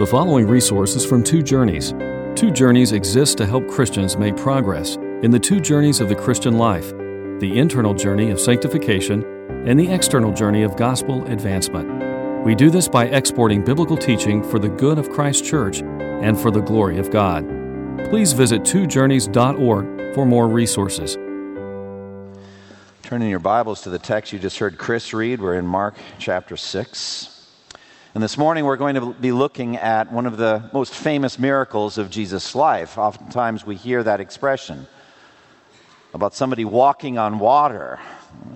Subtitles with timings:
[0.00, 1.92] The following resources from Two Journeys.
[2.34, 6.56] Two Journeys exists to help Christians make progress in the two journeys of the Christian
[6.56, 6.88] life
[7.38, 9.22] the internal journey of sanctification
[9.68, 12.46] and the external journey of gospel advancement.
[12.46, 16.50] We do this by exporting biblical teaching for the good of Christ's church and for
[16.50, 17.46] the glory of God.
[18.08, 21.16] Please visit twojourneys.org for more resources.
[23.02, 26.56] Turning your Bibles to the text you just heard Chris read, we're in Mark chapter
[26.56, 27.39] 6.
[28.12, 31.96] And this morning we're going to be looking at one of the most famous miracles
[31.96, 32.98] of Jesus' life.
[32.98, 34.88] Oftentimes we hear that expression
[36.12, 38.00] about somebody walking on water.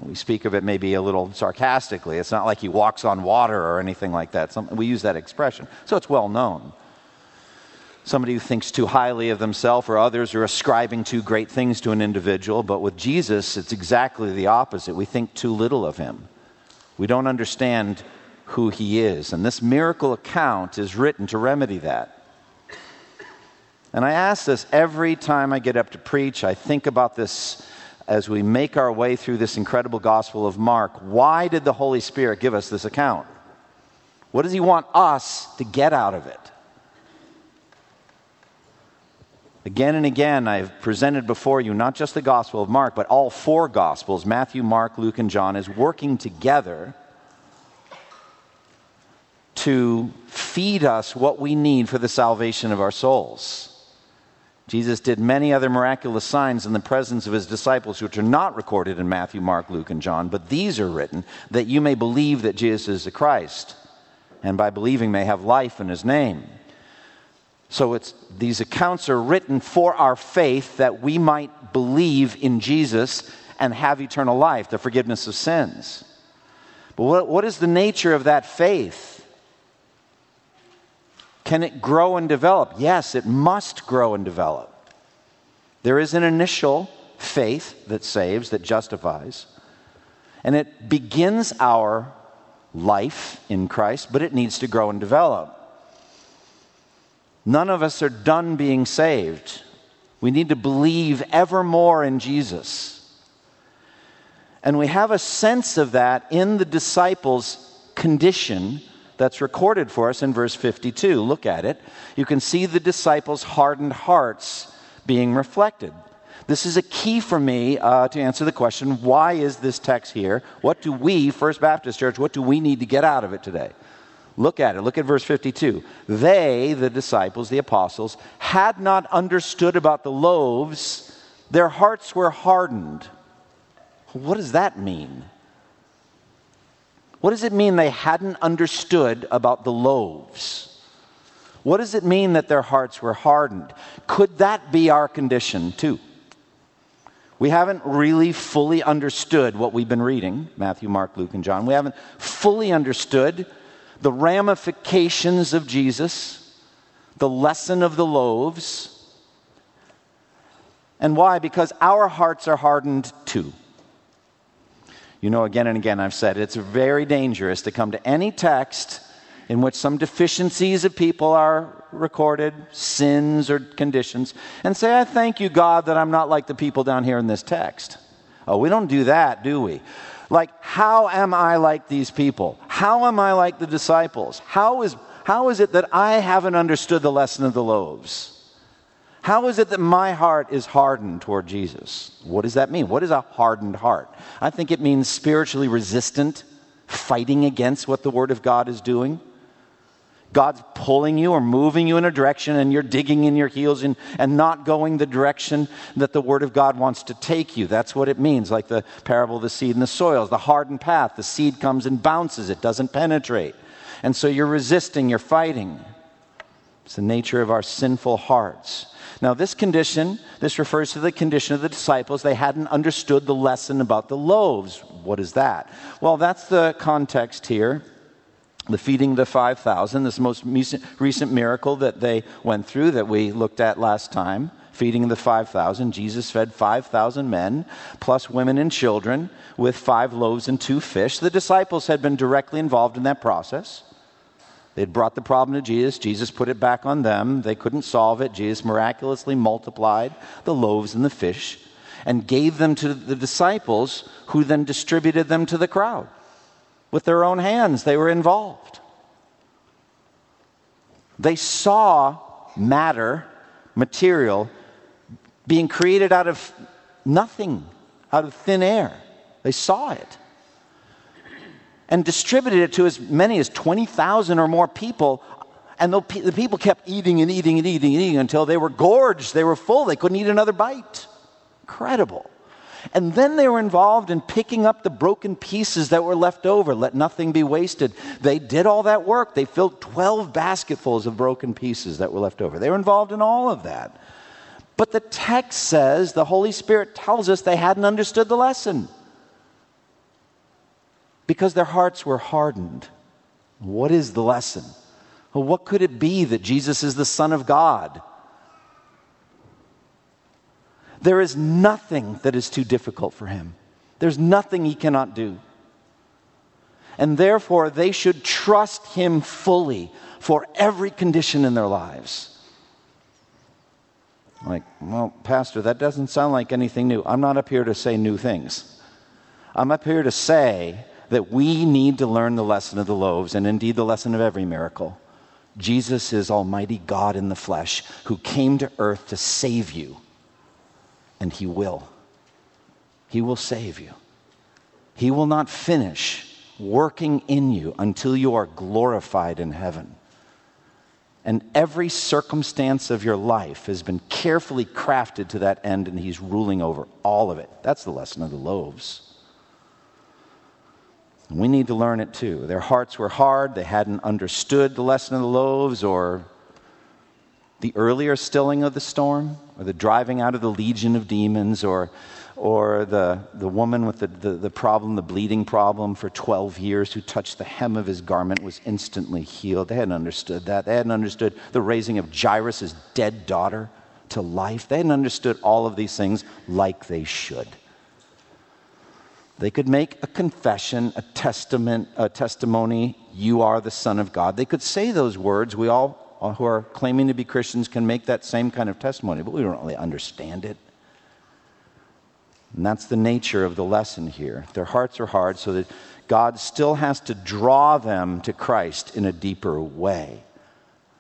[0.03, 2.19] We speak of it maybe a little sarcastically.
[2.19, 4.57] It's not like he walks on water or anything like that.
[4.73, 6.73] We use that expression, so it's well known.
[8.03, 11.93] Somebody who thinks too highly of themselves or others are ascribing too great things to
[11.93, 14.97] an individual, but with Jesus, it's exactly the opposite.
[14.97, 16.27] We think too little of him.
[16.99, 18.03] We don't understand
[18.55, 19.33] who he is.
[19.33, 22.23] And this miracle account is written to remedy that.
[23.93, 26.45] And I ask this every time I get up to preach.
[26.45, 27.67] I think about this
[28.07, 30.93] as we make our way through this incredible Gospel of Mark.
[31.01, 33.27] Why did the Holy Spirit give us this account?
[34.31, 36.41] What does he want us to get out of it?
[39.65, 43.31] Again and again, I've presented before you not just the Gospel of Mark, but all
[43.31, 46.95] four Gospels Matthew, Mark, Luke, and John as working together
[49.65, 53.71] to feed us what we need for the salvation of our souls.
[54.69, 58.57] Jesus did many other miraculous signs in the presence of his disciples, which are not
[58.57, 62.43] recorded in Matthew, Mark, Luke, and John, but these are written that you may believe
[62.43, 63.75] that Jesus is the Christ,
[64.43, 66.45] and by believing may have life in his name.
[67.71, 73.35] So it's, these accounts are written for our faith that we might believe in Jesus
[73.59, 76.05] and have eternal life, the forgiveness of sins.
[76.97, 79.24] But what, what is the nature of that faith?
[81.45, 82.75] Can it grow and develop?
[82.79, 84.71] Yes, it must grow and develop.
[85.83, 89.47] There is an initial faith that saves, that justifies,
[90.43, 92.13] and it begins our
[92.75, 95.61] life in Christ, but it needs to grow and develop.
[97.47, 99.63] None of us are done being saved.
[100.21, 102.95] We need to believe ever more in Jesus.
[104.63, 108.81] And we have a sense of that in the disciples' condition
[109.17, 111.21] that's recorded for us in verse 52.
[111.21, 111.81] Look at it.
[112.17, 114.73] You can see the disciples' hardened hearts
[115.07, 115.93] being reflected.
[116.47, 120.13] This is a key for me uh, to answer the question why is this text
[120.13, 120.43] here?
[120.61, 123.43] What do we, First Baptist Church, what do we need to get out of it
[123.43, 123.71] today?
[124.37, 124.83] Look at it.
[124.83, 125.85] Look at verse 52.
[126.09, 131.17] They, the disciples, the apostles, had not understood about the loaves,
[131.51, 133.09] their hearts were hardened.
[134.13, 135.25] What does that mean?
[137.25, 140.79] What does it mean they hadn't understood about the loaves?
[141.63, 143.73] What does it mean that their hearts were hardened?
[144.07, 145.99] Could that be our condition too?
[147.39, 151.65] We haven't really fully understood what we've been reading Matthew, Mark, Luke, and John.
[151.65, 153.47] We haven't fully understood
[154.03, 156.61] the ramifications of Jesus,
[157.17, 159.03] the lesson of the loaves.
[161.01, 161.39] And why?
[161.39, 163.55] Because our hearts are hardened too.
[165.25, 169.01] You know, again and again, I've said it's very dangerous to come to any text
[169.49, 174.35] in which some deficiencies of people are recorded, sins or conditions,
[174.65, 177.27] and say, I thank you, God, that I'm not like the people down here in
[177.27, 177.97] this text.
[178.47, 179.81] Oh, we don't do that, do we?
[180.29, 182.61] Like, how am I like these people?
[182.69, 184.41] How am I like the disciples?
[184.41, 188.34] How is, how is it that I haven't understood the lesson of the loaves?
[189.25, 192.21] How is it that my heart is hardened toward Jesus?
[192.25, 192.89] What does that mean?
[192.89, 194.15] What is a hardened heart?
[194.39, 196.45] I think it means spiritually resistant,
[196.87, 199.19] fighting against what the Word of God is doing.
[200.35, 203.83] God's pulling you or moving you in a direction, and you're digging in your heels
[203.83, 207.67] and, and not going the direction that the Word of God wants to take you.
[207.67, 210.83] That's what it means, like the parable of the seed and the soils, the hardened
[210.83, 211.13] path.
[211.17, 213.55] The seed comes and bounces, it doesn't penetrate.
[214.03, 215.81] And so you're resisting, you're fighting.
[216.85, 218.89] It's the nature of our sinful hearts.
[219.25, 222.21] Now, this condition, this refers to the condition of the disciples.
[222.21, 224.81] They hadn't understood the lesson about the loaves.
[225.03, 225.73] What is that?
[226.03, 227.83] Well, that's the context here.
[228.69, 233.61] The feeding the 5,000, this most recent miracle that they went through that we looked
[233.61, 235.93] at last time, feeding the 5,000.
[235.93, 237.65] Jesus fed 5,000 men,
[238.01, 241.19] plus women and children, with five loaves and two fish.
[241.19, 243.85] The disciples had been directly involved in that process.
[244.75, 245.99] They'd brought the problem to Jesus.
[245.99, 247.43] Jesus put it back on them.
[247.43, 248.33] They couldn't solve it.
[248.33, 251.59] Jesus miraculously multiplied the loaves and the fish
[252.05, 256.09] and gave them to the disciples, who then distributed them to the crowd.
[256.91, 258.81] With their own hands, they were involved.
[261.19, 262.19] They saw
[262.57, 263.25] matter,
[263.75, 264.51] material,
[265.47, 266.53] being created out of
[267.05, 267.65] nothing,
[268.13, 269.01] out of thin air.
[269.43, 270.19] They saw it
[271.89, 275.23] and distributed it to as many as 20,000 or more people.
[275.79, 279.35] And the people kept eating and eating and eating and eating until they were gorged.
[279.35, 279.85] They were full.
[279.85, 281.07] They couldn't eat another bite.
[281.63, 282.31] Incredible.
[282.93, 286.75] And then they were involved in picking up the broken pieces that were left over.
[286.75, 287.93] Let nothing be wasted.
[288.21, 289.35] They did all that work.
[289.35, 292.59] They filled 12 basketfuls of broken pieces that were left over.
[292.59, 294.01] They were involved in all of that.
[294.77, 298.89] But the text says, the Holy Spirit tells us they hadn't understood the lesson
[301.27, 302.89] because their hearts were hardened.
[303.59, 304.65] What is the lesson?
[305.33, 308.01] Well, what could it be that Jesus is the Son of God?
[311.03, 313.55] There is nothing that is too difficult for him.
[313.99, 315.39] There's nothing he cannot do.
[316.97, 322.39] And therefore, they should trust him fully for every condition in their lives.
[324.47, 327.03] Like, well, Pastor, that doesn't sound like anything new.
[327.05, 328.81] I'm not up here to say new things.
[329.55, 333.37] I'm up here to say that we need to learn the lesson of the loaves
[333.37, 335.01] and indeed the lesson of every miracle.
[335.57, 339.99] Jesus is Almighty God in the flesh who came to earth to save you,
[341.21, 341.89] and He will.
[343.09, 343.95] He will save you.
[344.97, 349.95] He will not finish working in you until you are glorified in heaven.
[351.25, 356.19] And every circumstance of your life has been carefully crafted to that end, and He's
[356.19, 357.49] ruling over all of it.
[357.63, 359.14] That's the lesson of the loaves.
[361.31, 362.47] We need to learn it too.
[362.47, 363.55] Their hearts were hard.
[363.55, 366.27] They hadn't understood the lesson of the loaves or
[367.61, 371.65] the earlier stilling of the storm or the driving out of the legion of demons
[371.65, 371.91] or,
[372.37, 376.93] or the, the woman with the, the, the problem, the bleeding problem for 12 years
[376.93, 379.69] who touched the hem of his garment was instantly healed.
[379.69, 380.67] They hadn't understood that.
[380.67, 383.71] They hadn't understood the raising of Jairus' dead daughter
[384.11, 384.69] to life.
[384.69, 387.49] They hadn't understood all of these things like they should.
[389.39, 394.37] They could make a confession, a testament, a testimony, you are the Son of God.
[394.37, 395.57] They could say those words.
[395.57, 399.23] We all who are claiming to be Christians can make that same kind of testimony,
[399.23, 400.57] but we don't really understand it.
[402.57, 404.47] And that's the nature of the lesson here.
[404.55, 405.67] Their hearts are hard, so that
[406.07, 410.23] God still has to draw them to Christ in a deeper way.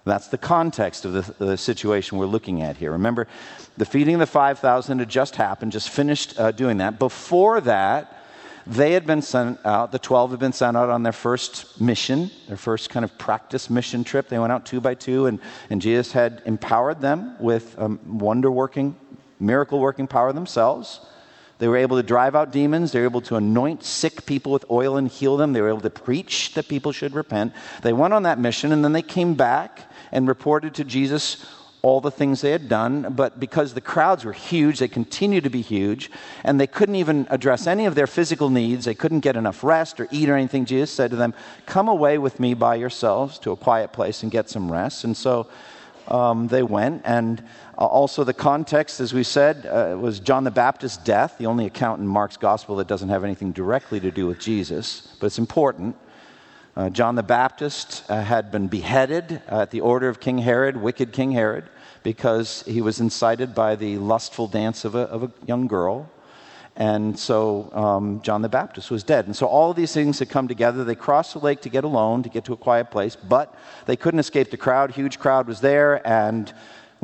[0.04, 2.92] That's the context of the, the, situation we're looking at here.
[2.92, 3.26] Remember,
[3.78, 6.98] the feeding of the 5,000 had just happened, just finished uh, doing that.
[6.98, 8.24] Before that,
[8.66, 12.31] they had been sent out, the 12 had been sent out on their first mission,
[12.49, 14.28] their first kind of practice mission trip.
[14.28, 15.38] They went out two by two, and,
[15.69, 18.96] and Jesus had empowered them with um, wonder working,
[19.38, 21.00] miracle working power themselves.
[21.58, 22.93] They were able to drive out demons.
[22.93, 25.52] They were able to anoint sick people with oil and heal them.
[25.52, 27.52] They were able to preach that people should repent.
[27.82, 31.44] They went on that mission, and then they came back and reported to Jesus
[31.84, 35.50] all the things they had done, but because the crowds were huge, they continued to
[35.50, 36.10] be huge,
[36.42, 38.86] and they couldn't even address any of their physical needs.
[38.86, 40.64] They couldn't get enough rest or eat or anything.
[40.64, 41.34] Jesus said to them,
[41.66, 45.04] Come away with me by yourselves to a quiet place and get some rest.
[45.04, 45.46] And so
[46.08, 47.42] um, they went, and
[47.76, 51.66] uh, also the context, as we said, uh, was John the Baptist's death, the only
[51.66, 55.38] account in Mark's gospel that doesn't have anything directly to do with Jesus, but it's
[55.38, 55.96] important.
[56.76, 61.13] Uh, John the Baptist uh, had been beheaded at the order of King Herod, wicked
[61.13, 61.69] King Herod
[62.03, 66.10] because he was incited by the lustful dance of a, of a young girl.
[66.75, 69.27] And so um, John the Baptist was dead.
[69.27, 70.82] And so all of these things had come together.
[70.82, 73.56] They crossed the lake to get alone, to get to a quiet place, but
[73.87, 74.91] they couldn't escape the crowd.
[74.91, 76.05] Huge crowd was there.
[76.05, 76.53] And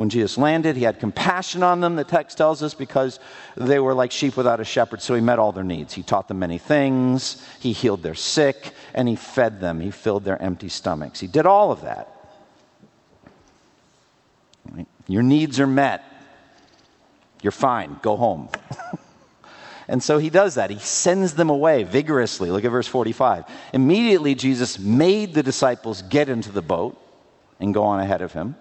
[0.01, 3.19] when Jesus landed, he had compassion on them, the text tells us, because
[3.55, 4.99] they were like sheep without a shepherd.
[4.99, 5.93] So he met all their needs.
[5.93, 9.79] He taught them many things, he healed their sick, and he fed them.
[9.79, 11.19] He filled their empty stomachs.
[11.19, 12.09] He did all of that.
[15.07, 16.03] Your needs are met.
[17.43, 17.99] You're fine.
[18.01, 18.49] Go home.
[19.87, 20.71] and so he does that.
[20.71, 22.49] He sends them away vigorously.
[22.49, 23.43] Look at verse 45.
[23.71, 26.99] Immediately, Jesus made the disciples get into the boat
[27.59, 28.55] and go on ahead of him.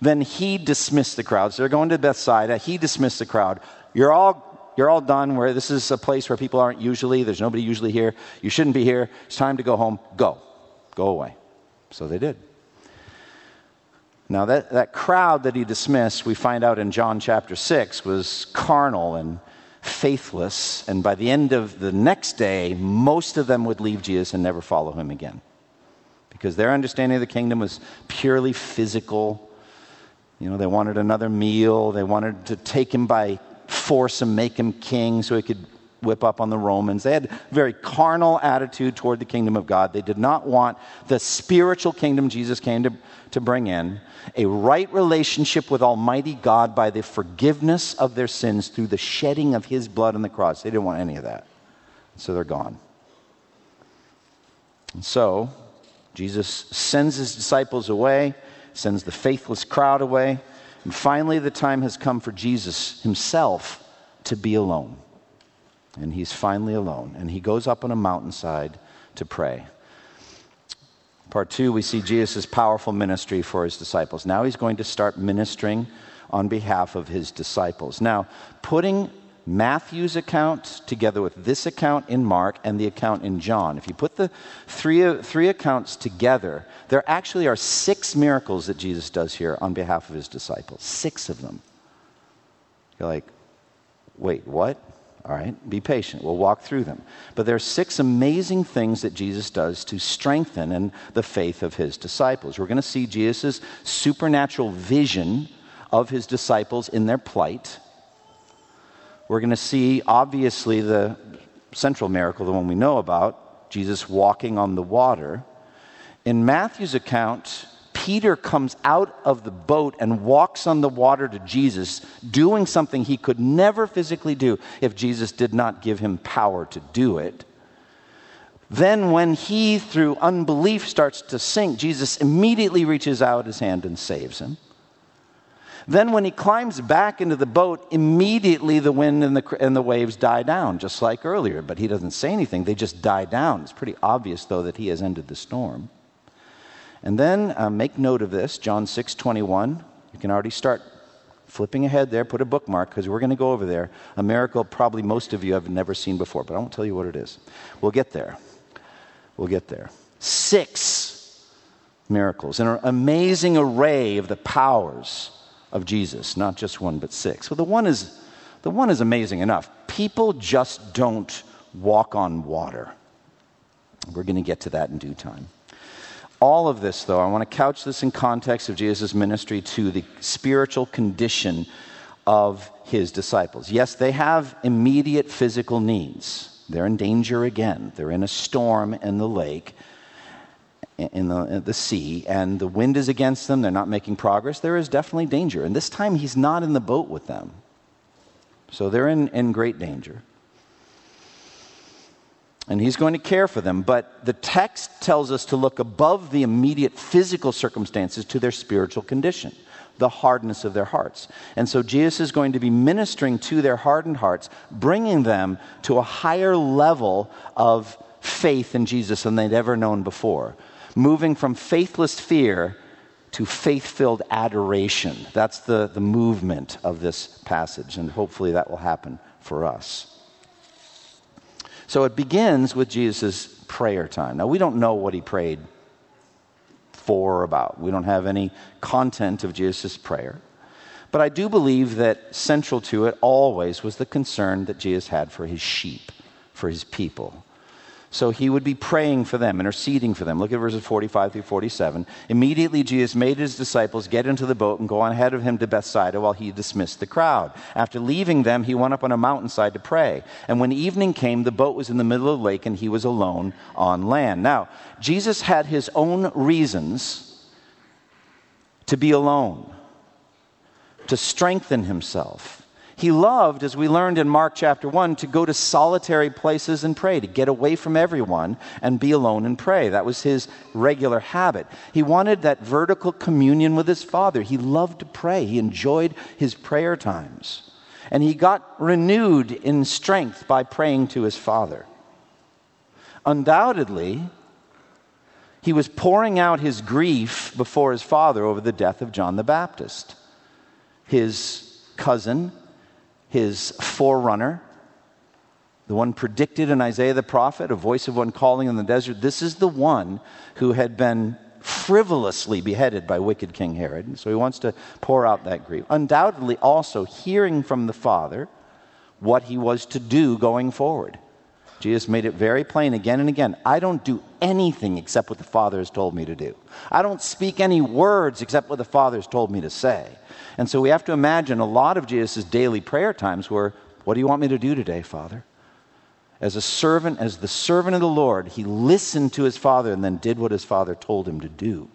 [0.00, 1.56] Then he dismissed the crowds.
[1.56, 2.56] They're going to Bethsaida.
[2.58, 3.60] He dismissed the crowd.
[3.94, 7.24] You're all, you're all done where this is a place where people aren't usually.
[7.24, 8.14] There's nobody usually here.
[8.42, 9.10] You shouldn't be here.
[9.26, 9.98] It's time to go home.
[10.16, 10.38] Go.
[10.94, 11.34] Go away.
[11.90, 12.36] So they did.
[14.28, 18.44] Now, that, that crowd that he dismissed, we find out in John chapter 6, was
[18.52, 19.40] carnal and
[19.80, 20.86] faithless.
[20.86, 24.42] And by the end of the next day, most of them would leave Jesus and
[24.42, 25.40] never follow him again.
[26.28, 29.47] Because their understanding of the kingdom was purely physical.
[30.40, 34.58] You know, they wanted another meal, they wanted to take him by force and make
[34.58, 35.64] him king so he could
[36.00, 37.02] whip up on the Romans.
[37.02, 39.92] They had a very carnal attitude toward the kingdom of God.
[39.92, 40.78] They did not want
[41.08, 42.92] the spiritual kingdom Jesus came to,
[43.32, 44.00] to bring in,
[44.36, 49.54] a right relationship with Almighty God by the forgiveness of their sins through the shedding
[49.54, 50.62] of His blood on the cross.
[50.62, 51.46] They didn't want any of that.
[52.16, 52.78] So they're gone.
[54.94, 55.50] And so,
[56.14, 58.34] Jesus sends His disciples away,
[58.78, 60.38] sends the faithless crowd away,
[60.84, 63.84] and finally the time has come for Jesus Himself
[64.24, 64.96] to be alone
[66.00, 67.14] and he's finally alone.
[67.18, 68.78] And he goes up on a mountainside
[69.16, 69.66] to pray.
[71.30, 74.24] Part two, we see Jesus' powerful ministry for his disciples.
[74.24, 75.86] Now he's going to start ministering
[76.30, 78.00] on behalf of his disciples.
[78.00, 78.26] Now,
[78.62, 79.10] putting
[79.48, 83.94] Matthew's account together with this account in Mark and the account in John, if you
[83.94, 84.30] put the
[84.66, 90.10] three, three accounts together, there actually are six miracles that Jesus does here on behalf
[90.10, 90.82] of his disciples.
[90.82, 91.62] Six of them.
[93.00, 93.24] You're like,
[94.18, 94.76] wait, what?
[95.24, 96.22] All right, be patient.
[96.22, 97.00] We'll walk through them.
[97.34, 101.74] But there are six amazing things that Jesus does to strengthen in the faith of
[101.74, 102.58] his disciples.
[102.58, 105.48] We're going to see Jesus' supernatural vision
[105.90, 107.78] of his disciples in their plight.
[109.28, 111.16] We're going to see, obviously, the
[111.72, 115.44] central miracle, the one we know about, Jesus walking on the water.
[116.24, 121.38] In Matthew's account, Peter comes out of the boat and walks on the water to
[121.40, 126.64] Jesus, doing something he could never physically do if Jesus did not give him power
[126.66, 127.44] to do it.
[128.70, 133.98] Then, when he, through unbelief, starts to sink, Jesus immediately reaches out his hand and
[133.98, 134.56] saves him.
[135.88, 139.80] Then, when he climbs back into the boat, immediately the wind and the, and the
[139.80, 141.62] waves die down, just like earlier.
[141.62, 143.62] But he doesn't say anything, they just die down.
[143.62, 145.88] It's pretty obvious, though, that he has ended the storm.
[147.02, 149.82] And then uh, make note of this John 6 21.
[150.12, 150.82] You can already start
[151.46, 153.90] flipping ahead there, put a bookmark because we're going to go over there.
[154.18, 156.94] A miracle probably most of you have never seen before, but I won't tell you
[156.94, 157.38] what it is.
[157.80, 158.36] We'll get there.
[159.38, 159.88] We'll get there.
[160.18, 161.46] Six
[162.10, 165.30] miracles, an amazing array of the powers
[165.72, 167.50] of Jesus, not just one, but six.
[167.50, 168.20] Well, the one is,
[168.62, 169.70] the one is amazing enough.
[169.86, 171.42] People just don't
[171.74, 172.92] walk on water.
[174.14, 175.48] We're going to get to that in due time.
[176.40, 179.90] All of this, though, I want to couch this in context of Jesus' ministry to
[179.90, 181.66] the spiritual condition
[182.26, 183.70] of his disciples.
[183.70, 186.62] Yes, they have immediate physical needs.
[186.68, 187.92] They're in danger again.
[187.96, 189.74] They're in a storm in the lake,
[190.98, 193.62] in the, in the sea, and the wind is against them.
[193.62, 194.60] They're not making progress.
[194.60, 195.64] There is definitely danger.
[195.64, 197.52] And this time, he's not in the boat with them.
[198.70, 200.22] So they're in, in great danger
[202.68, 203.82] and he's going to care for them.
[203.82, 209.02] But the text tells us to look above the immediate physical circumstances to their spiritual
[209.02, 209.56] condition,
[209.96, 211.28] the hardness of their hearts.
[211.56, 215.98] And so Jesus is going to be ministering to their hardened hearts, bringing them to
[215.98, 220.54] a higher level of faith in Jesus than they'd ever known before,
[220.98, 222.76] moving from faithless fear
[223.30, 225.16] to faith filled adoration.
[225.32, 230.18] That's the, the movement of this passage, and hopefully that will happen for us.
[231.86, 234.36] So it begins with Jesus' prayer time.
[234.38, 235.60] Now, we don't know what he prayed
[236.92, 237.80] for or about.
[237.80, 238.50] We don't have any
[238.80, 240.40] content of Jesus' prayer.
[241.10, 245.32] But I do believe that central to it always was the concern that Jesus had
[245.32, 246.12] for his sheep,
[246.52, 247.44] for his people.
[248.10, 250.38] So he would be praying for them, interceding for them.
[250.38, 252.06] Look at verses 45 through 47.
[252.30, 255.58] Immediately, Jesus made his disciples get into the boat and go on ahead of him
[255.58, 257.52] to Bethsaida while he dismissed the crowd.
[257.74, 260.22] After leaving them, he went up on a mountainside to pray.
[260.48, 262.88] And when evening came, the boat was in the middle of the lake and he
[262.88, 264.42] was alone on land.
[264.42, 264.68] Now,
[265.00, 267.46] Jesus had his own reasons
[268.86, 269.70] to be alone,
[271.08, 272.57] to strengthen himself
[272.98, 276.96] he loved, as we learned in Mark chapter 1, to go to solitary places and
[276.96, 279.88] pray, to get away from everyone and be alone and pray.
[279.88, 281.68] That was his regular habit.
[281.94, 284.42] He wanted that vertical communion with his Father.
[284.42, 287.70] He loved to pray, he enjoyed his prayer times.
[288.10, 291.86] And he got renewed in strength by praying to his Father.
[293.24, 294.22] Undoubtedly,
[295.62, 299.44] he was pouring out his grief before his father over the death of John the
[299.44, 300.16] Baptist,
[301.04, 302.50] his cousin
[303.28, 304.62] his forerunner,
[305.86, 309.20] the one predicted in Isaiah the prophet, a voice of one calling in the desert.
[309.20, 310.20] This is the one
[310.56, 314.18] who had been frivolously beheaded by wicked King Herod.
[314.18, 315.84] So he wants to pour out that grief.
[315.90, 318.48] Undoubtedly, also hearing from the Father
[319.20, 321.18] what he was to do going forward.
[321.80, 325.44] Jesus made it very plain again and again I don't do anything except what the
[325.44, 326.56] Father has told me to do.
[326.90, 330.06] I don't speak any words except what the Father has told me to say.
[330.56, 334.14] And so we have to imagine a lot of Jesus' daily prayer times were, What
[334.14, 335.44] do you want me to do today, Father?
[336.40, 340.04] As a servant, as the servant of the Lord, he listened to his father and
[340.04, 341.88] then did what his father told him to do.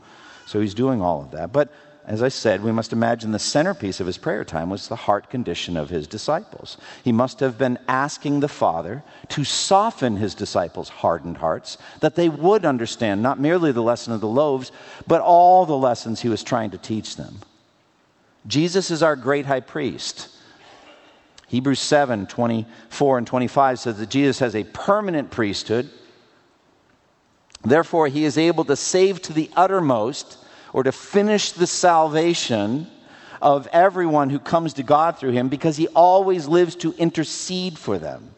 [0.46, 1.54] So he's doing all of that.
[1.54, 1.72] But
[2.06, 5.30] as I said, we must imagine the centerpiece of his prayer time was the heart
[5.30, 6.78] condition of his disciples.
[7.02, 12.28] He must have been asking the Father to soften his disciples' hardened hearts, that they
[12.28, 14.74] would understand not merely the lesson of the loaves,
[15.08, 17.40] but all the lessons he was trying to teach them.
[18.48, 20.28] Jesus is our great high priest.
[21.48, 25.90] Hebrews 7 24 and 25 says that Jesus has a permanent priesthood.
[27.64, 30.38] Therefore, he is able to save to the uttermost
[30.74, 32.88] or to finish the salvation
[33.42, 37.98] of everyone who comes to God through him because he always lives to intercede for
[37.98, 38.34] them.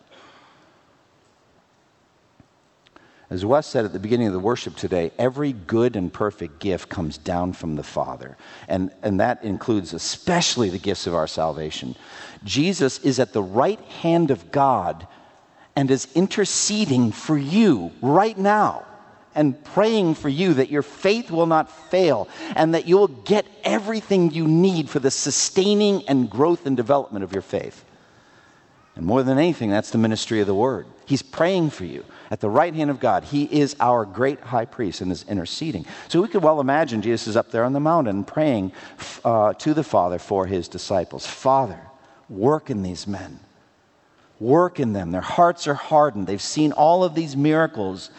[3.29, 6.89] As Wes said at the beginning of the worship today, every good and perfect gift
[6.89, 8.37] comes down from the Father.
[8.67, 11.95] And, and that includes especially the gifts of our salvation.
[12.43, 15.07] Jesus is at the right hand of God
[15.75, 18.85] and is interceding for you right now
[19.35, 23.45] and praying for you that your faith will not fail and that you will get
[23.63, 27.83] everything you need for the sustaining and growth and development of your faith.
[28.95, 30.87] And more than anything, that's the ministry of the Word.
[31.05, 33.25] He's praying for you at the right hand of God.
[33.25, 35.85] He is our great high priest and is interceding.
[36.07, 38.71] So we could well imagine Jesus is up there on the mountain praying
[39.23, 41.27] uh, to the Father for his disciples.
[41.27, 41.79] Father,
[42.29, 43.41] work in these men.
[44.39, 45.11] Work in them.
[45.11, 46.27] Their hearts are hardened.
[46.27, 48.09] They've seen all of these miracles.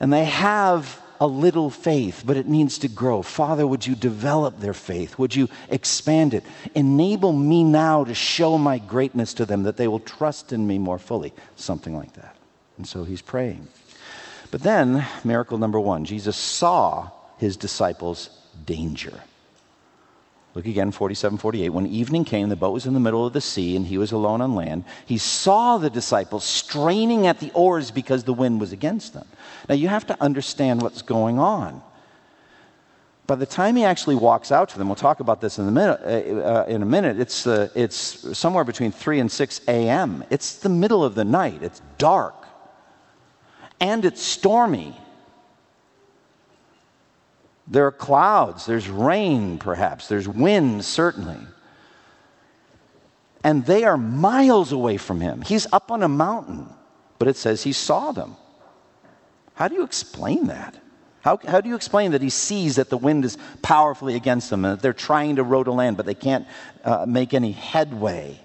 [0.00, 3.22] And they have a little faith, but it needs to grow.
[3.22, 5.18] Father, would you develop their faith?
[5.18, 6.44] Would you expand it?
[6.74, 10.78] Enable me now to show my greatness to them, that they will trust in me
[10.78, 11.32] more fully.
[11.56, 12.36] Something like that.
[12.76, 13.68] And so he's praying.
[14.50, 18.30] But then, miracle number one Jesus saw his disciples'
[18.66, 19.20] danger.
[20.54, 21.68] Look again, 47, 48.
[21.70, 24.12] When evening came, the boat was in the middle of the sea, and he was
[24.12, 24.84] alone on land.
[25.04, 29.26] He saw the disciples straining at the oars because the wind was against them.
[29.68, 31.82] Now, you have to understand what's going on.
[33.26, 35.70] By the time he actually walks out to them, we'll talk about this in a
[35.70, 36.00] minute.
[36.04, 40.24] Uh, uh in a minute it's, uh, it's somewhere between 3 and 6 a.m.
[40.28, 42.34] It's the middle of the night, it's dark,
[43.80, 44.94] and it's stormy.
[47.66, 51.40] There are clouds, there's rain, perhaps, there's wind, certainly.
[53.42, 55.40] And they are miles away from him.
[55.40, 56.68] He's up on a mountain,
[57.18, 58.36] but it says he saw them.
[59.54, 60.74] How do you explain that?
[61.20, 64.64] How, how do you explain that he sees that the wind is powerfully against them
[64.64, 66.46] and that they're trying to row to land, but they can't
[66.84, 68.38] uh, make any headway?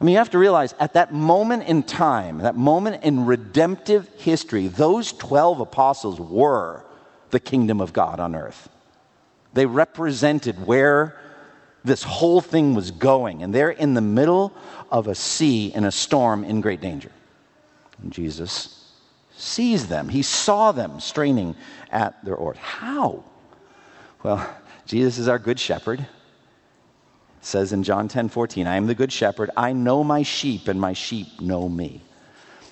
[0.00, 4.08] I mean, you have to realize at that moment in time, that moment in redemptive
[4.16, 6.84] history, those 12 apostles were
[7.30, 8.68] the kingdom of God on earth.
[9.52, 11.20] They represented where
[11.84, 14.52] this whole thing was going, and they're in the middle
[14.90, 17.12] of a sea in a storm in great danger.
[18.02, 18.79] And Jesus
[19.40, 20.08] sees them.
[20.08, 21.56] He saw them straining
[21.90, 22.58] at their oars.
[22.58, 23.24] How?
[24.22, 24.48] Well,
[24.86, 26.00] Jesus is our good shepherd.
[26.00, 26.06] It
[27.40, 29.50] says in John 10 14, I am the good shepherd.
[29.56, 32.02] I know my sheep, and my sheep know me.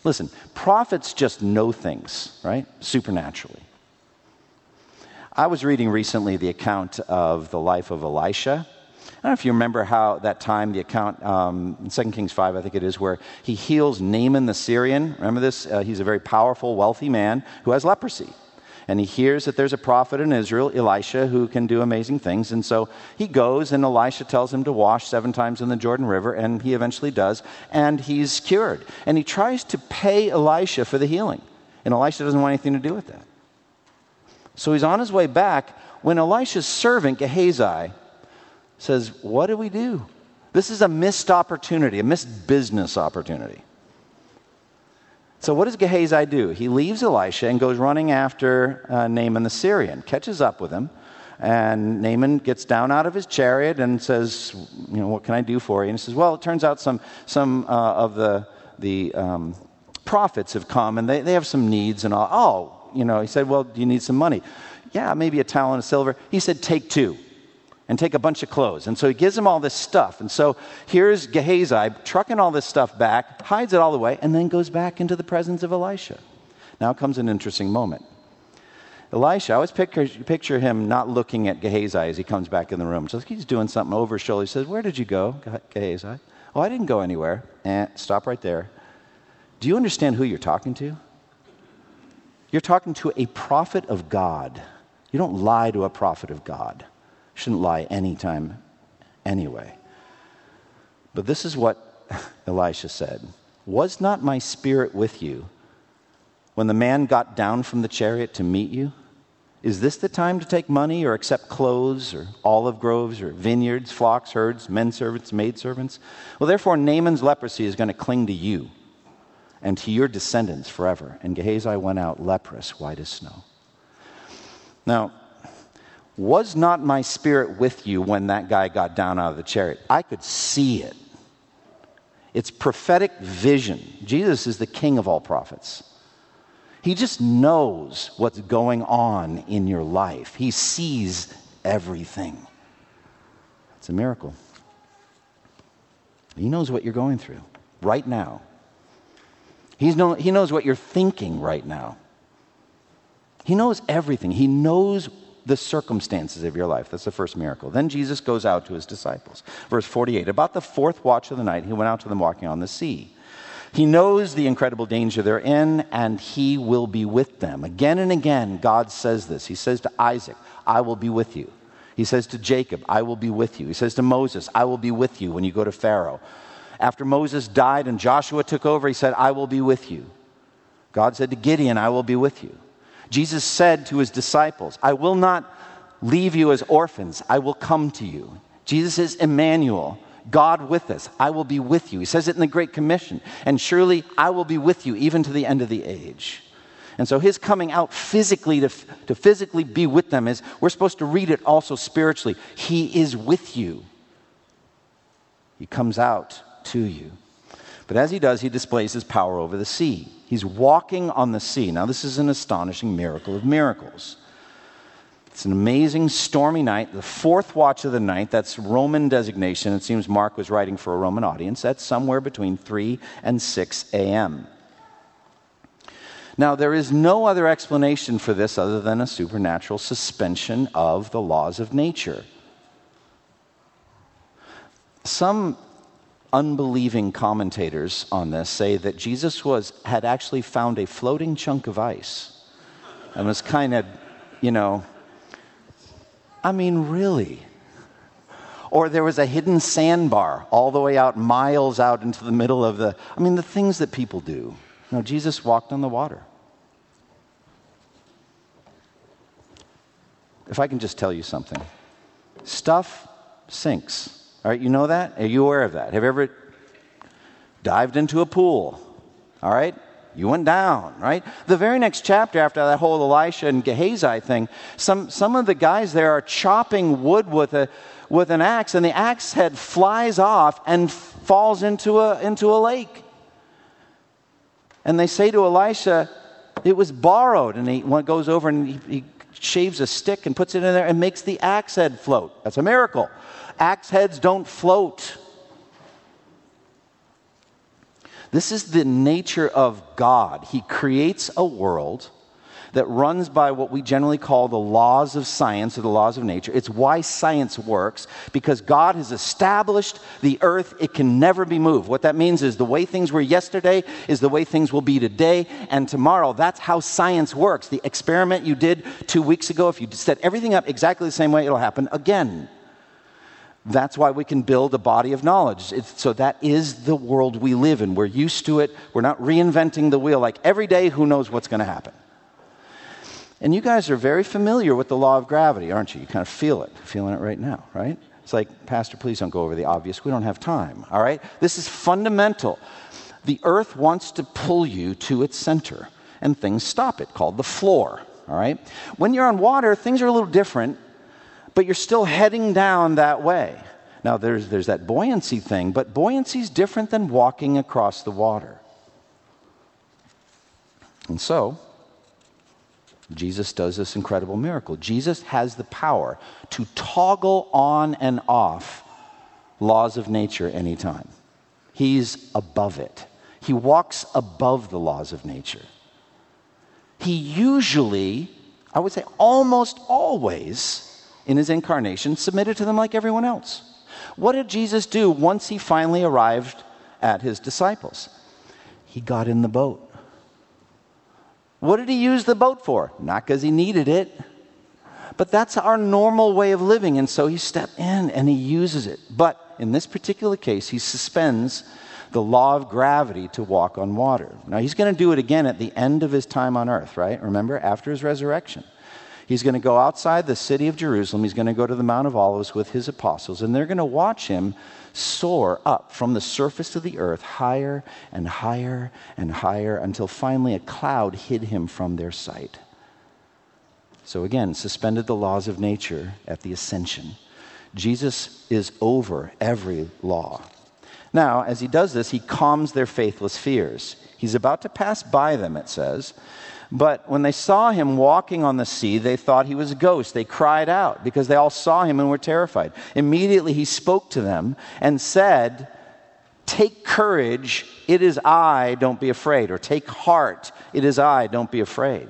[0.05, 2.67] Listen, prophets just know things, right?
[2.81, 3.63] Supernaturally.
[5.33, 8.67] I was reading recently the account of the life of Elisha.
[9.19, 12.31] I don't know if you remember how that time, the account um, in 2 Kings
[12.31, 15.17] 5, I think it is, where he heals Naaman the Syrian.
[15.19, 15.67] Remember this?
[15.67, 18.29] Uh, he's a very powerful, wealthy man who has leprosy.
[18.87, 22.53] And he hears that there's a prophet in Israel, Elisha, who can do amazing things.
[22.53, 26.07] And so he goes, and Elisha tells him to wash seven times in the Jordan
[26.07, 28.87] River, and he eventually does, and he's cured.
[29.05, 31.43] And he tries to pay Elisha for the healing.
[31.85, 33.23] And Elisha doesn't want anything to do with that.
[34.55, 35.71] So he's on his way back
[36.03, 37.93] when Elisha's servant, Gehazi,
[38.79, 40.07] says, What do we do?
[40.53, 43.63] This is a missed opportunity, a missed business opportunity.
[45.41, 46.49] So, what does Gehazi do?
[46.49, 50.91] He leaves Elisha and goes running after uh, Naaman the Syrian, catches up with him,
[51.39, 54.55] and Naaman gets down out of his chariot and says,
[54.91, 55.91] You know, what can I do for you?
[55.91, 59.55] And he says, Well, it turns out some, some uh, of the, the um,
[60.05, 62.29] prophets have come and they, they have some needs and all.
[62.33, 64.43] Oh, you know, he said, Well, do you need some money?
[64.93, 66.17] Yeah, maybe a talent of silver.
[66.31, 67.17] He said, Take two
[67.89, 68.87] and take a bunch of clothes.
[68.87, 70.21] And so he gives him all this stuff.
[70.21, 74.35] And so here's Gehazi trucking all this stuff back, hides it all the way, and
[74.35, 76.19] then goes back into the presence of Elisha.
[76.81, 78.05] Now comes an interesting moment.
[79.11, 82.79] Elisha, I always picture, picture him not looking at Gehazi as he comes back in
[82.79, 83.09] the room.
[83.11, 84.43] Like he's doing something over his shoulder.
[84.43, 85.37] He says, Where did you go,
[85.71, 86.19] Gehazi?
[86.55, 87.45] Oh, I didn't go anywhere.
[87.65, 88.71] Eh, stop right there.
[89.61, 90.97] Do you understand who you're talking to?
[92.51, 94.63] You're talking to a prophet of God.
[95.11, 96.85] You don't lie to a prophet of God.
[97.39, 98.61] Shouldn't lie anytime
[99.25, 99.73] anyway.
[101.15, 102.05] But this is what
[102.49, 103.21] Elisha said
[103.65, 105.49] Was not my spirit with you
[106.57, 108.93] when the man got down from the chariot to meet you?
[109.63, 113.93] Is this the time to take money or accept clothes or olive groves or vineyards,
[113.93, 116.01] flocks, herds, men servants, maidservants?
[116.41, 118.69] Well, therefore, Naaman's leprosy is going to cling to you
[119.63, 121.21] and to your descendants forever.
[121.23, 123.45] And Gehazi went out leprous, white as snow.
[124.85, 125.13] Now,
[126.19, 129.81] was not my spirit with you when that guy got down out of the chariot?
[129.89, 130.95] I could see it.
[132.35, 133.81] It's prophetic vision.
[134.05, 135.85] Jesus is the king of all prophets.
[136.83, 141.33] He just knows what's going on in your life, He sees
[141.65, 142.47] everything.
[143.79, 144.35] It's a miracle.
[146.37, 147.41] He knows what you're going through
[147.81, 148.43] right now.
[149.77, 151.97] He's know, he knows what you're thinking right now.
[153.45, 154.33] He knows everything.
[154.33, 155.09] He knows
[155.47, 156.91] the circumstances of your life.
[156.91, 157.71] That's the first miracle.
[157.71, 159.43] Then Jesus goes out to his disciples.
[159.71, 162.49] Verse 48 About the fourth watch of the night, he went out to them walking
[162.49, 163.11] on the sea.
[163.73, 167.65] He knows the incredible danger they're in, and he will be with them.
[167.65, 169.47] Again and again, God says this.
[169.47, 171.53] He says to Isaac, I will be with you.
[171.97, 173.67] He says to Jacob, I will be with you.
[173.67, 176.21] He says to Moses, I will be with you when you go to Pharaoh.
[176.81, 180.07] After Moses died and Joshua took over, he said, I will be with you.
[180.93, 182.57] God said to Gideon, I will be with you.
[183.11, 185.55] Jesus said to his disciples, I will not
[186.03, 188.41] leave you as orphans, I will come to you.
[188.65, 189.99] Jesus is Emmanuel.
[190.31, 191.09] God with us.
[191.19, 192.01] I will be with you.
[192.01, 193.23] He says it in the Great Commission.
[193.47, 196.43] And surely I will be with you even to the end of the age.
[196.99, 198.69] And so his coming out physically to,
[199.07, 202.37] to physically be with them is, we're supposed to read it also spiritually.
[202.57, 203.85] He is with you.
[205.59, 207.13] He comes out to you.
[207.89, 210.09] But as he does, he displays his power over the sea.
[210.27, 211.73] He's walking on the sea.
[211.73, 214.19] Now, this is an astonishing miracle of miracles.
[215.29, 218.31] It's an amazing stormy night, the fourth watch of the night.
[218.31, 219.73] That's Roman designation.
[219.73, 221.63] It seems Mark was writing for a Roman audience.
[221.63, 224.47] That's somewhere between 3 and 6 a.m.
[226.37, 231.23] Now, there is no other explanation for this other than a supernatural suspension of the
[231.23, 232.25] laws of nature.
[235.05, 235.57] Some
[236.33, 241.79] unbelieving commentators on this say that Jesus was, had actually found a floating chunk of
[241.79, 242.33] ice
[243.15, 243.87] and was kind of,
[244.41, 244.85] you know,
[246.45, 247.41] I mean, really?
[248.71, 252.65] Or there was a hidden sandbar all the way out, miles out into the middle
[252.65, 252.95] of the.
[253.17, 254.55] I mean, the things that people do.
[254.91, 256.23] No, Jesus walked on the water.
[260.49, 261.61] If I can just tell you something
[262.45, 263.09] stuff
[263.49, 264.18] sinks.
[264.45, 265.19] All right, you know that?
[265.19, 265.93] Are you aware of that?
[265.93, 266.31] Have you ever
[267.63, 268.81] dived into a pool?
[269.43, 269.75] All right?
[270.15, 271.25] You went down, right?
[271.47, 275.55] The very next chapter, after that whole Elisha and Gehazi thing, some, some of the
[275.55, 277.69] guys there are chopping wood with, a,
[278.09, 282.59] with an axe, and the axe head flies off and falls into a, into a
[282.59, 283.05] lake.
[284.85, 286.11] And they say to Elisha,
[286.65, 287.57] It was borrowed.
[287.57, 289.05] And he goes over and he, he
[289.39, 292.43] shaves a stick and puts it in there and makes the axe head float.
[292.43, 293.11] That's a miracle.
[293.59, 295.17] Axe heads don't float.
[298.31, 300.45] This is the nature of God.
[300.45, 302.11] He creates a world
[302.73, 306.25] that runs by what we generally call the laws of science or the laws of
[306.25, 306.53] nature.
[306.55, 311.89] It's why science works, because God has established the earth, it can never be moved.
[311.89, 314.99] What that means is the way things were yesterday is the way things will be
[314.99, 316.35] today and tomorrow.
[316.35, 317.69] That's how science works.
[317.69, 321.33] The experiment you did two weeks ago, if you set everything up exactly the same
[321.33, 322.51] way, it'll happen again.
[323.67, 325.73] That's why we can build a body of knowledge.
[325.73, 327.95] It's, so that is the world we live in.
[327.95, 328.75] We're used to it.
[328.95, 330.21] We're not reinventing the wheel.
[330.21, 331.93] Like every day, who knows what's going to happen?
[333.41, 336.01] And you guys are very familiar with the law of gravity, aren't you?
[336.01, 337.99] You kind of feel it, feeling it right now, right?
[338.23, 340.05] It's like, Pastor, please don't go over the obvious.
[340.05, 341.23] We don't have time, all right?
[341.41, 342.59] This is fundamental.
[343.25, 345.89] The earth wants to pull you to its center,
[346.21, 348.59] and things stop it, called the floor, all right?
[348.97, 350.79] When you're on water, things are a little different
[351.55, 353.59] but you're still heading down that way.
[354.05, 358.59] Now, there's, there's that buoyancy thing, but buoyancy is different than walking across the water.
[361.09, 361.59] And so,
[363.15, 364.77] Jesus does this incredible miracle.
[364.77, 366.19] Jesus has the power
[366.51, 368.85] to toggle on and off
[369.61, 371.09] laws of nature anytime.
[371.73, 373.07] He's above it.
[373.41, 375.65] He walks above the laws of nature.
[376.99, 378.31] He usually,
[378.75, 380.98] I would say almost always,
[381.29, 383.63] in his incarnation submitted to them like everyone else.
[384.17, 386.65] What did Jesus do once he finally arrived
[387.01, 388.09] at his disciples?
[388.87, 389.85] He got in the boat.
[391.61, 392.93] What did he use the boat for?
[392.99, 394.19] Not because he needed it,
[395.17, 396.99] but that's our normal way of living.
[396.99, 398.99] And so he stepped in and he uses it.
[399.11, 401.65] But in this particular case, he suspends
[402.13, 404.35] the law of gravity to walk on water.
[404.47, 406.97] Now, he's going to do it again at the end of his time on earth,
[406.97, 407.23] right?
[407.23, 408.65] Remember, after his resurrection.
[409.29, 411.23] He's going to go outside the city of Jerusalem.
[411.23, 413.77] He's going to go to the Mount of Olives with his apostles, and they're going
[413.77, 414.55] to watch him
[414.95, 420.55] soar up from the surface of the earth higher and higher and higher until finally
[420.55, 422.59] a cloud hid him from their sight.
[424.03, 427.17] So again, suspended the laws of nature at the ascension.
[427.75, 430.41] Jesus is over every law.
[431.13, 433.97] Now, as he does this, he calms their faithless fears.
[434.17, 436.15] He's about to pass by them, it says.
[436.71, 440.13] But when they saw him walking on the sea, they thought he was a ghost.
[440.13, 442.73] They cried out because they all saw him and were terrified.
[442.95, 445.69] Immediately he spoke to them and said,
[446.45, 449.51] Take courage, it is I, don't be afraid.
[449.51, 452.09] Or take heart, it is I, don't be afraid.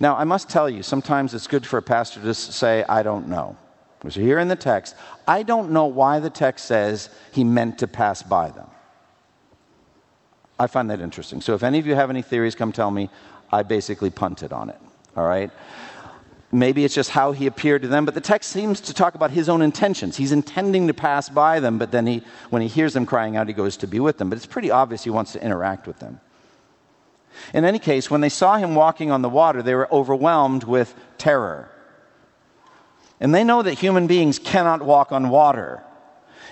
[0.00, 3.28] Now, I must tell you, sometimes it's good for a pastor to say, I don't
[3.28, 3.56] know.
[4.08, 4.96] So here in the text,
[5.28, 8.68] I don't know why the text says he meant to pass by them.
[10.58, 11.40] I find that interesting.
[11.40, 13.10] So if any of you have any theories, come tell me.
[13.52, 14.80] I basically punted on it.
[15.16, 15.50] All right?
[16.50, 19.30] Maybe it's just how he appeared to them, but the text seems to talk about
[19.30, 20.16] his own intentions.
[20.16, 23.48] He's intending to pass by them, but then he, when he hears them crying out,
[23.48, 24.28] he goes to be with them.
[24.28, 26.20] But it's pretty obvious he wants to interact with them.
[27.54, 30.94] In any case, when they saw him walking on the water, they were overwhelmed with
[31.16, 31.70] terror.
[33.18, 35.82] And they know that human beings cannot walk on water.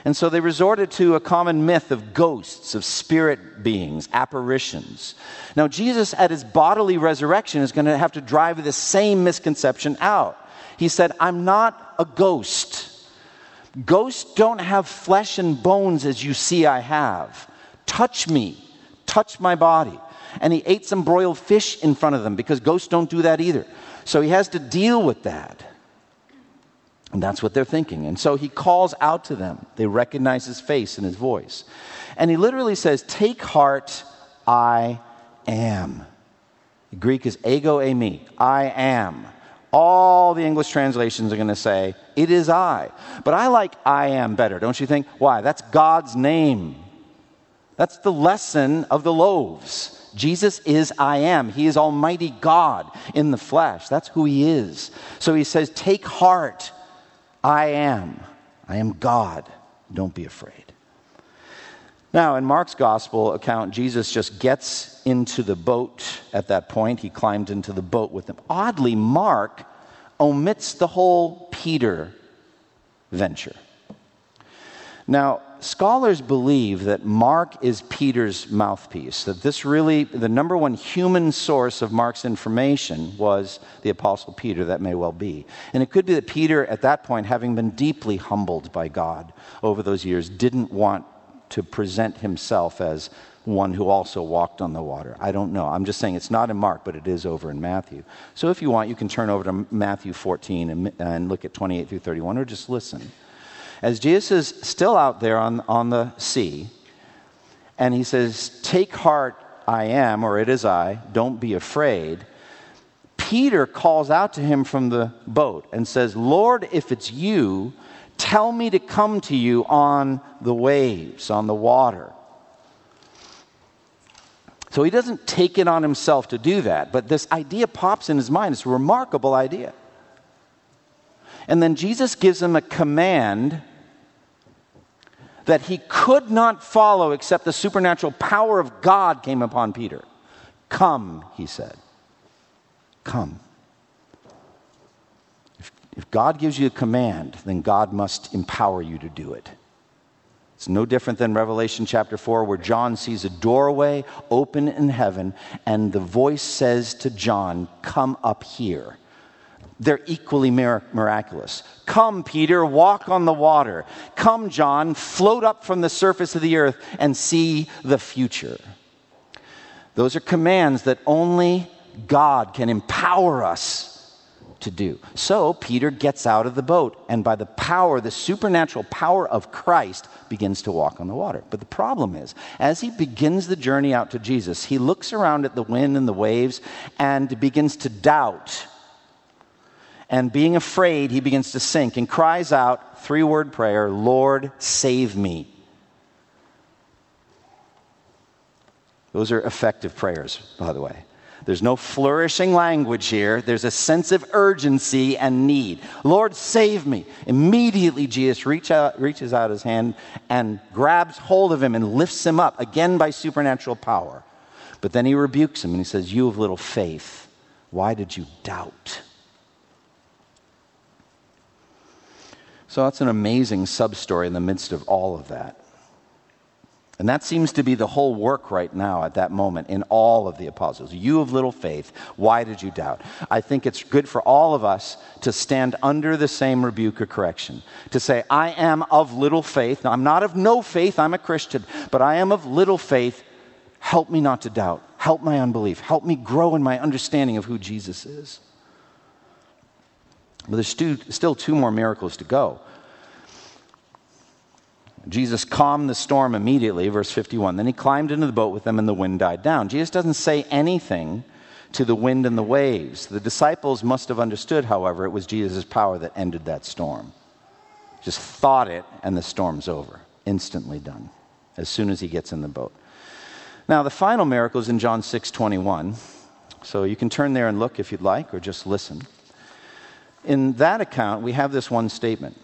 [0.05, 5.15] And so they resorted to a common myth of ghosts, of spirit beings, apparitions.
[5.57, 9.97] Now, Jesus, at his bodily resurrection, is going to have to drive the same misconception
[10.01, 10.49] out.
[10.79, 12.91] He said, I'm not a ghost.
[13.85, 17.51] Ghosts don't have flesh and bones as you see I have.
[17.85, 18.57] Touch me,
[19.05, 19.99] touch my body.
[20.41, 23.41] And he ate some broiled fish in front of them because ghosts don't do that
[23.41, 23.67] either.
[24.05, 25.63] So he has to deal with that.
[27.13, 28.07] And that's what they're thinking.
[28.07, 29.67] And so he calls out to them.
[29.77, 31.65] They recognize his face and his voice.
[32.17, 34.05] And he literally says, Take heart,
[34.47, 35.01] I
[35.47, 36.07] am.
[36.91, 39.27] The Greek is ego eimi, I am.
[39.73, 42.91] All the English translations are going to say, It is I.
[43.25, 45.07] But I like I am better, don't you think?
[45.19, 45.41] Why?
[45.41, 46.77] That's God's name.
[47.77, 49.97] That's the lesson of the loaves.
[50.15, 51.51] Jesus is I am.
[51.51, 53.89] He is Almighty God in the flesh.
[53.89, 54.91] That's who He is.
[55.19, 56.73] So He says, Take heart.
[57.43, 58.21] I am.
[58.69, 59.51] I am God.
[59.93, 60.73] Don't be afraid.
[62.13, 67.01] Now, in Mark's gospel account, Jesus just gets into the boat at that point.
[67.01, 68.37] He climbed into the boat with them.
[68.49, 69.63] Oddly, Mark
[70.19, 72.13] omits the whole Peter
[73.13, 73.55] venture.
[75.07, 81.33] Now, scholars believe that Mark is Peter's mouthpiece, that this really, the number one human
[81.33, 84.65] source of Mark's information was the Apostle Peter.
[84.65, 85.47] That may well be.
[85.73, 89.33] And it could be that Peter, at that point, having been deeply humbled by God
[89.63, 91.05] over those years, didn't want
[91.51, 93.11] to present himself as
[93.45, 95.17] one who also walked on the water.
[95.19, 95.67] I don't know.
[95.67, 98.05] I'm just saying it's not in Mark, but it is over in Matthew.
[98.35, 101.55] So if you want, you can turn over to Matthew 14 and, and look at
[101.55, 103.11] 28 through 31, or just listen
[103.83, 106.69] as Jesus is still out there on, on the sea,
[107.79, 112.27] and he says, Take heart, I am, or it is I, don't be afraid.
[113.17, 117.73] Peter calls out to him from the boat and says, Lord, if it's you,
[118.19, 122.13] tell me to come to you on the waves, on the water.
[124.71, 128.17] So he doesn't take it on himself to do that, but this idea pops in
[128.17, 128.53] his mind.
[128.53, 129.73] It's a remarkable idea.
[131.49, 133.63] And then Jesus gives him a command
[135.47, 140.05] that he could not follow except the supernatural power of God came upon Peter.
[140.69, 141.77] Come, he said.
[143.05, 143.41] Come.
[145.59, 149.51] If, if God gives you a command, then God must empower you to do it.
[150.57, 155.33] It's no different than Revelation chapter 4, where John sees a doorway open in heaven,
[155.65, 158.99] and the voice says to John, Come up here
[159.81, 161.63] they're equally miraculous.
[161.87, 163.87] Come, Peter, walk on the water.
[164.15, 168.61] Come, John, float up from the surface of the earth and see the future.
[169.95, 171.67] Those are commands that only
[172.07, 173.97] God can empower us
[174.61, 174.99] to do.
[175.15, 179.51] So Peter gets out of the boat, and by the power, the supernatural power of
[179.51, 181.43] Christ, begins to walk on the water.
[181.49, 185.47] But the problem is, as he begins the journey out to Jesus, he looks around
[185.47, 186.61] at the wind and the waves
[186.99, 188.67] and begins to doubt
[190.11, 195.17] and being afraid, he begins to sink and cries out, three word prayer, Lord, save
[195.17, 195.47] me.
[199.13, 201.05] Those are effective prayers, by the way.
[201.47, 203.41] There's no flourishing language here.
[203.41, 205.81] There's a sense of urgency and need.
[206.05, 207.07] Lord, save me.
[207.27, 209.95] Immediately, Jesus reach out, reaches out his hand
[210.29, 214.23] and grabs hold of him and lifts him up, again by supernatural power.
[214.81, 217.29] But then he rebukes him and he says, You of little faith,
[217.71, 219.03] why did you doubt?
[222.71, 225.61] So that's an amazing sub story in the midst of all of that.
[227.01, 230.29] And that seems to be the whole work right now at that moment in all
[230.29, 230.95] of the apostles.
[230.95, 233.01] You of little faith, why did you doubt?
[233.29, 237.07] I think it's good for all of us to stand under the same rebuke or
[237.07, 237.65] correction.
[237.91, 239.83] To say, I am of little faith.
[239.83, 243.25] Now, I'm not of no faith, I'm a Christian, but I am of little faith.
[243.81, 244.81] Help me not to doubt.
[244.97, 245.81] Help my unbelief.
[245.81, 248.39] Help me grow in my understanding of who Jesus is.
[250.51, 252.61] But there's still two more miracles to go.
[255.09, 257.57] Jesus calmed the storm immediately, verse 51.
[257.57, 259.69] Then he climbed into the boat with them, and the wind died down.
[259.69, 261.25] Jesus doesn't say anything
[261.73, 263.07] to the wind and the waves.
[263.07, 267.13] The disciples must have understood, however, it was Jesus' power that ended that storm.
[268.03, 270.01] Just thought it, and the storm's over.
[270.27, 271.11] Instantly done,
[271.57, 272.75] as soon as he gets in the boat.
[273.69, 275.95] Now, the final miracle is in John 6 21.
[276.63, 279.03] So you can turn there and look if you'd like, or just listen.
[280.25, 282.39] In that account, we have this one statement.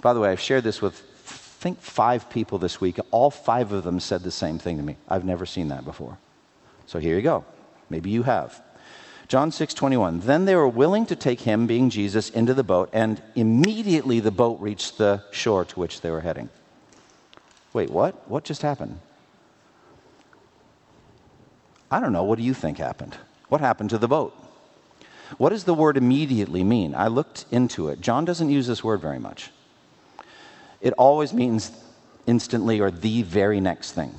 [0.00, 2.98] By the way, I've shared this with I think five people this week.
[3.12, 4.96] All five of them said the same thing to me.
[5.08, 6.18] I've never seen that before.
[6.86, 7.44] So here you go.
[7.88, 8.60] Maybe you have.
[9.28, 10.20] John 6 21.
[10.20, 14.30] Then they were willing to take him, being Jesus, into the boat, and immediately the
[14.30, 16.50] boat reached the shore to which they were heading.
[17.72, 18.28] Wait, what?
[18.28, 18.98] What just happened?
[21.90, 22.24] I don't know.
[22.24, 23.16] What do you think happened?
[23.48, 24.36] What happened to the boat?
[25.38, 26.94] What does the word immediately mean?
[26.94, 28.00] I looked into it.
[28.00, 29.50] John doesn't use this word very much
[30.82, 31.70] it always means
[32.26, 34.12] instantly or the very next thing.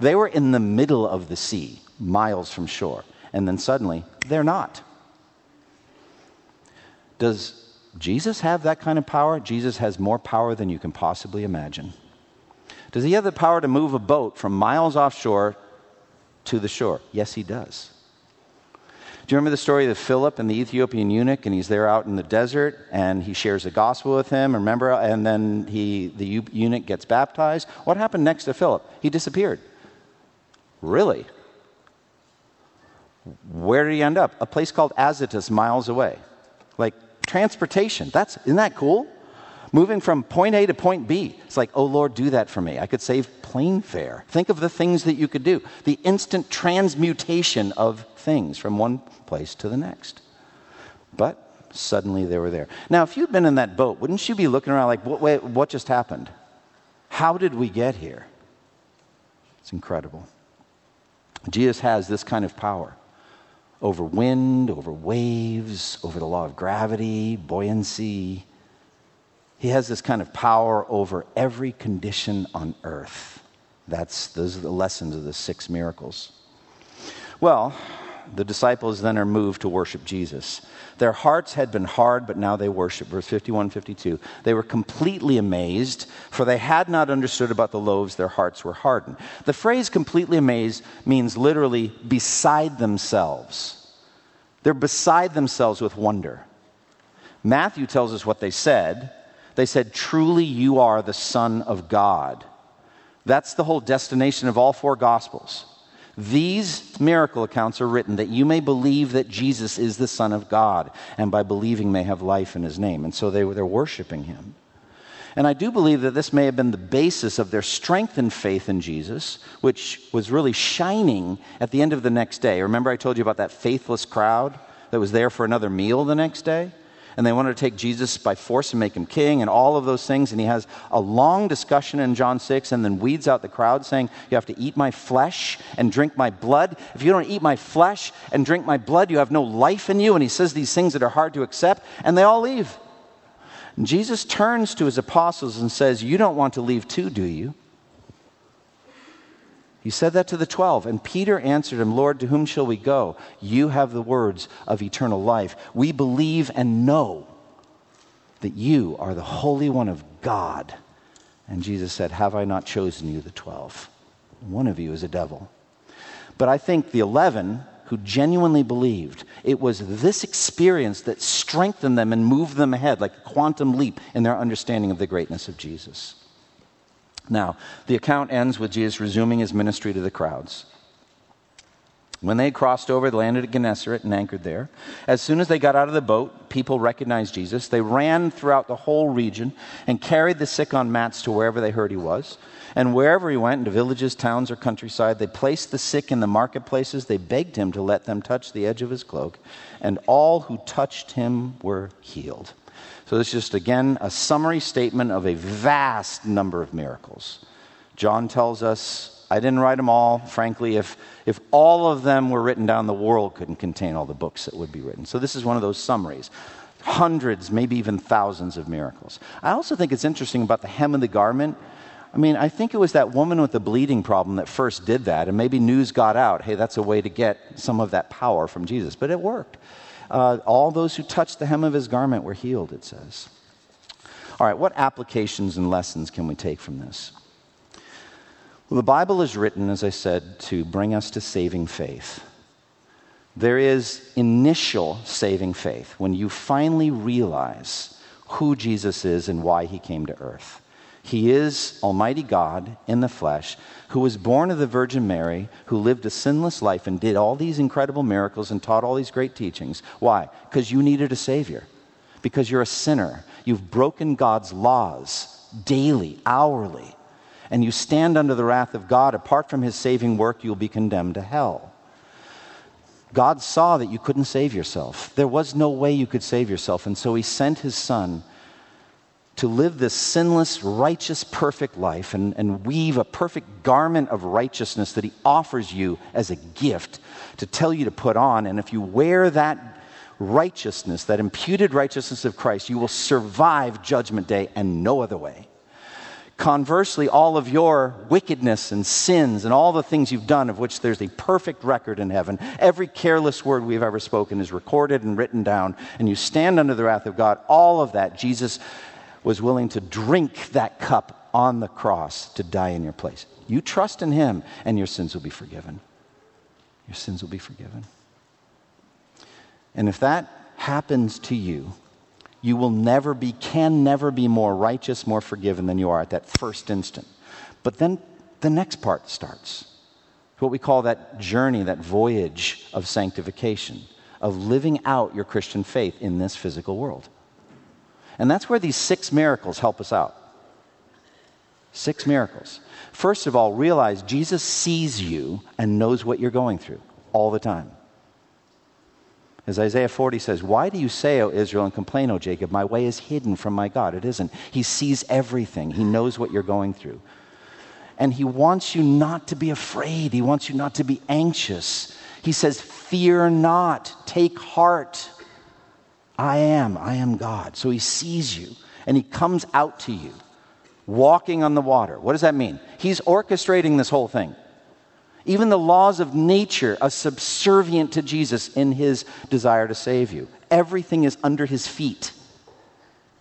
[0.00, 4.42] They were in the middle of the sea, miles from shore, and then suddenly they're
[4.42, 4.82] not.
[7.18, 9.38] Does Jesus have that kind of power?
[9.40, 11.92] Jesus has more power than you can possibly imagine.
[12.92, 15.54] Does he have the power to move a boat from miles offshore
[16.46, 17.02] to the shore?
[17.12, 17.90] Yes, he does.
[19.30, 21.46] Do you remember the story of Philip and the Ethiopian eunuch?
[21.46, 24.56] And he's there out in the desert and he shares the gospel with him.
[24.56, 24.90] Remember?
[24.90, 27.68] And then he, the eunuch gets baptized.
[27.84, 28.84] What happened next to Philip?
[29.00, 29.60] He disappeared.
[30.82, 31.26] Really?
[33.52, 34.34] Where did he end up?
[34.40, 36.18] A place called Azotus, miles away.
[36.76, 38.10] Like transportation.
[38.10, 39.06] That's, isn't that cool?
[39.72, 41.38] Moving from point A to point B.
[41.46, 42.78] It's like, oh Lord, do that for me.
[42.78, 44.24] I could save plane fare.
[44.28, 45.62] Think of the things that you could do.
[45.84, 50.22] The instant transmutation of things from one place to the next.
[51.16, 52.68] But suddenly they were there.
[52.88, 55.42] Now, if you'd been in that boat, wouldn't you be looking around like, what, wait,
[55.42, 56.30] what just happened?
[57.08, 58.26] How did we get here?
[59.60, 60.26] It's incredible.
[61.48, 62.96] Jesus has this kind of power
[63.82, 68.44] over wind, over waves, over the law of gravity, buoyancy.
[69.60, 73.44] He has this kind of power over every condition on earth.
[73.86, 76.32] That's those are the lessons of the six miracles.
[77.42, 77.74] Well,
[78.34, 80.62] the disciples then are moved to worship Jesus.
[80.96, 83.08] Their hearts had been hard, but now they worship.
[83.08, 84.18] Verse 51 52.
[84.44, 88.72] They were completely amazed, for they had not understood about the loaves, their hearts were
[88.72, 89.18] hardened.
[89.44, 93.92] The phrase completely amazed means literally beside themselves.
[94.62, 96.46] They're beside themselves with wonder.
[97.44, 99.10] Matthew tells us what they said.
[99.54, 102.44] They said, Truly, you are the Son of God.
[103.26, 105.66] That's the whole destination of all four Gospels.
[106.16, 110.48] These miracle accounts are written that you may believe that Jesus is the Son of
[110.48, 113.04] God, and by believing may have life in his name.
[113.04, 114.54] And so they, they're worshiping him.
[115.36, 118.68] And I do believe that this may have been the basis of their strengthened faith
[118.68, 122.60] in Jesus, which was really shining at the end of the next day.
[122.62, 124.58] Remember, I told you about that faithless crowd
[124.90, 126.72] that was there for another meal the next day?
[127.20, 129.84] And they wanted to take Jesus by force and make him king and all of
[129.84, 130.32] those things.
[130.32, 133.84] And he has a long discussion in John 6 and then weeds out the crowd
[133.84, 136.78] saying, You have to eat my flesh and drink my blood.
[136.94, 140.00] If you don't eat my flesh and drink my blood, you have no life in
[140.00, 140.14] you.
[140.14, 142.78] And he says these things that are hard to accept, and they all leave.
[143.76, 147.22] And Jesus turns to his apostles and says, You don't want to leave too, do
[147.22, 147.52] you?
[149.82, 152.76] He said that to the twelve, and Peter answered him, Lord, to whom shall we
[152.76, 153.16] go?
[153.40, 155.56] You have the words of eternal life.
[155.72, 157.26] We believe and know
[158.40, 160.74] that you are the Holy One of God.
[161.48, 163.88] And Jesus said, Have I not chosen you, the twelve?
[164.40, 165.50] One of you is a devil.
[166.36, 172.12] But I think the eleven who genuinely believed, it was this experience that strengthened them
[172.12, 175.56] and moved them ahead like a quantum leap in their understanding of the greatness of
[175.56, 176.14] Jesus.
[177.30, 177.56] Now,
[177.86, 180.66] the account ends with Jesus resuming his ministry to the crowds.
[182.20, 184.68] When they crossed over, they landed at Gennesaret and anchored there.
[185.06, 187.68] As soon as they got out of the boat, people recognized Jesus.
[187.68, 189.54] They ran throughout the whole region
[189.86, 192.36] and carried the sick on mats to wherever they heard he was.
[192.76, 196.26] And wherever he went, into villages, towns, or countryside, they placed the sick in the
[196.26, 197.06] marketplaces.
[197.06, 199.38] They begged him to let them touch the edge of his cloak.
[199.80, 202.52] And all who touched him were healed.
[203.10, 207.44] So, this is just again a summary statement of a vast number of miracles.
[207.96, 210.20] John tells us I didn't write them all.
[210.20, 210.96] Frankly, if,
[211.26, 214.54] if all of them were written down, the world couldn't contain all the books that
[214.54, 215.06] would be written.
[215.06, 216.30] So this is one of those summaries.
[216.82, 219.18] Hundreds, maybe even thousands of miracles.
[219.42, 221.58] I also think it's interesting about the hem of the garment.
[222.14, 225.06] I mean, I think it was that woman with the bleeding problem that first did
[225.06, 228.08] that, and maybe news got out hey, that's a way to get some of that
[228.08, 228.94] power from Jesus.
[228.94, 229.56] But it worked.
[230.10, 233.28] Uh, all those who touched the hem of his garment were healed, it says.
[234.40, 237.12] All right, what applications and lessons can we take from this?
[238.68, 242.24] Well, the Bible is written, as I said, to bring us to saving faith.
[243.36, 249.78] There is initial saving faith when you finally realize who Jesus is and why he
[249.78, 250.59] came to earth.
[251.02, 253.56] He is Almighty God in the flesh,
[253.88, 257.36] who was born of the Virgin Mary, who lived a sinless life and did all
[257.36, 259.82] these incredible miracles and taught all these great teachings.
[259.98, 260.28] Why?
[260.48, 261.64] Because you needed a Savior.
[262.22, 263.24] Because you're a sinner.
[263.44, 266.94] You've broken God's laws daily, hourly
[267.50, 270.68] and you stand under the wrath of God, apart from his saving work, you'll be
[270.68, 271.72] condemned to hell.
[273.12, 275.12] God saw that you couldn't save yourself.
[275.16, 278.22] There was no way you could save yourself, and so he sent his son
[279.40, 284.92] to live this sinless, righteous, perfect life and, and weave a perfect garment of righteousness
[284.92, 287.00] that he offers you as a gift
[287.38, 288.44] to tell you to put on.
[288.44, 289.80] And if you wear that
[290.18, 295.48] righteousness, that imputed righteousness of Christ, you will survive Judgment Day and no other way.
[296.36, 300.80] Conversely, all of your wickedness and sins and all the things you've done, of which
[300.80, 305.18] there's a perfect record in heaven, every careless word we've ever spoken is recorded and
[305.18, 308.58] written down, and you stand under the wrath of God, all of that, Jesus
[309.22, 313.26] was willing to drink that cup on the cross to die in your place.
[313.46, 315.80] You trust in Him, and your sins will be forgiven.
[316.88, 317.84] Your sins will be forgiven.
[319.74, 321.72] And if that happens to you,
[322.42, 326.10] you will never be, can never be more righteous, more forgiven than you are at
[326.10, 327.06] that first instant.
[327.62, 327.98] But then
[328.40, 329.66] the next part starts.
[330.38, 333.82] What we call that journey, that voyage of sanctification,
[334.22, 337.10] of living out your Christian faith in this physical world.
[338.20, 340.14] And that's where these six miracles help us out.
[341.72, 342.60] Six miracles.
[342.92, 346.82] First of all, realize Jesus sees you and knows what you're going through
[347.14, 347.70] all the time.
[349.46, 352.62] As Isaiah 40 says, Why do you say, O Israel, and complain, O Jacob, my
[352.62, 353.94] way is hidden from my God?
[353.94, 354.30] It isn't.
[354.50, 357.00] He sees everything, He knows what you're going through.
[357.96, 361.96] And He wants you not to be afraid, He wants you not to be anxious.
[362.22, 365.08] He says, Fear not, take heart.
[366.20, 367.56] I am, I am God.
[367.56, 368.54] So He sees you
[368.86, 370.12] and He comes out to you
[370.86, 371.98] walking on the water.
[371.98, 372.60] What does that mean?
[372.78, 374.34] He's orchestrating this whole thing.
[375.24, 380.28] Even the laws of nature are subservient to Jesus in his desire to save you.
[380.50, 382.12] Everything is under his feet.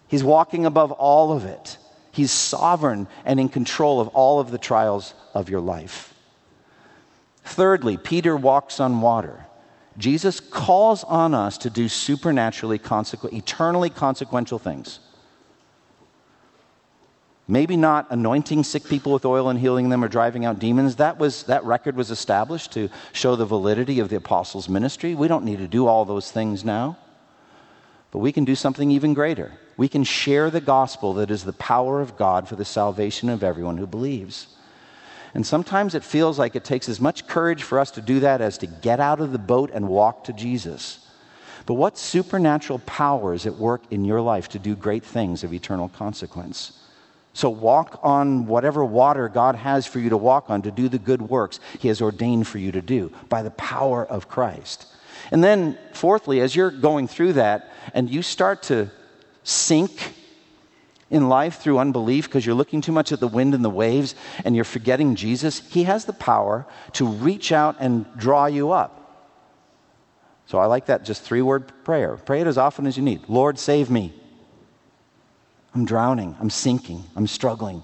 [0.08, 1.78] He's walking above all of it.
[2.12, 6.14] He's sovereign and in control of all of the trials of your life.
[7.43, 9.45] Thirdly, Peter walks on water.
[10.00, 15.00] Jesus calls on us to do supernaturally, consequ- eternally consequential things.
[17.50, 20.95] Maybe not anointing sick people with oil and healing them or driving out demons.
[20.97, 25.16] That, was, that record was established to show the validity of the apostles' ministry.
[25.16, 26.97] We don't need to do all those things now.
[28.12, 29.52] But we can do something even greater.
[29.78, 33.43] We can share the gospel that is the power of God for the salvation of
[33.43, 34.47] everyone who believes.
[35.34, 38.41] And sometimes it feels like it takes as much courage for us to do that
[38.41, 41.05] as to get out of the boat and walk to Jesus.
[41.65, 45.53] But what supernatural power is at work in your life to do great things of
[45.53, 46.80] eternal consequence?
[47.34, 50.97] So walk on whatever water God has for you to walk on to do the
[50.97, 54.88] good works He has ordained for you to do by the power of Christ.
[55.32, 58.89] And then, fourthly, as you're going through that and you start to
[59.43, 60.15] sink
[61.10, 64.16] in life through unbelief because you're looking too much at the wind and the waves
[64.45, 68.95] and you're forgetting Jesus, He has the power to reach out and draw you up.
[70.45, 72.18] So I like that just three word prayer.
[72.18, 73.22] Pray it as often as you need.
[73.28, 74.14] Lord, save me.
[75.76, 77.84] I'm drowning, I'm sinking, I'm struggling.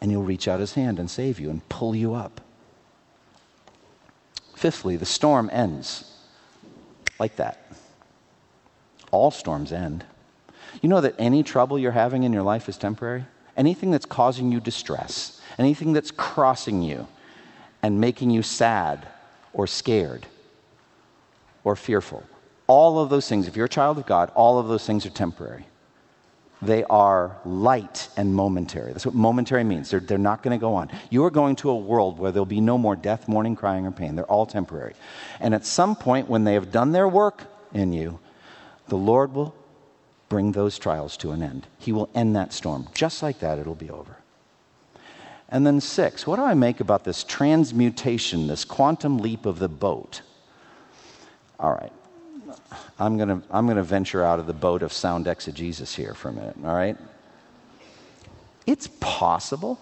[0.00, 2.40] And he'll reach out his hand and save you and pull you up.
[4.56, 6.10] Fifthly, the storm ends
[7.18, 7.72] like that.
[9.10, 10.04] All storms end.
[10.82, 13.24] You know that any trouble you're having in your life is temporary?
[13.56, 17.06] Anything that's causing you distress, anything that's crossing you
[17.82, 19.06] and making you sad
[19.52, 20.26] or scared
[21.64, 22.24] or fearful.
[22.66, 25.10] All of those things, if you're a child of God, all of those things are
[25.10, 25.66] temporary.
[26.60, 28.92] They are light and momentary.
[28.92, 29.90] That's what momentary means.
[29.90, 30.90] They're, they're not going to go on.
[31.10, 33.90] You are going to a world where there'll be no more death, mourning, crying, or
[33.90, 34.14] pain.
[34.14, 34.94] They're all temporary.
[35.40, 38.20] And at some point, when they have done their work in you,
[38.86, 39.54] the Lord will
[40.32, 41.66] bring those trials to an end.
[41.78, 42.88] He will end that storm.
[42.94, 44.16] Just like that, it'll be over.
[45.50, 49.68] And then, six, what do I make about this transmutation, this quantum leap of the
[49.68, 50.22] boat?
[51.60, 51.92] All right.
[52.98, 56.14] I'm going to I'm going to venture out of the boat of sound exegesis here
[56.14, 56.96] for a minute, all right?
[58.66, 59.78] It's possible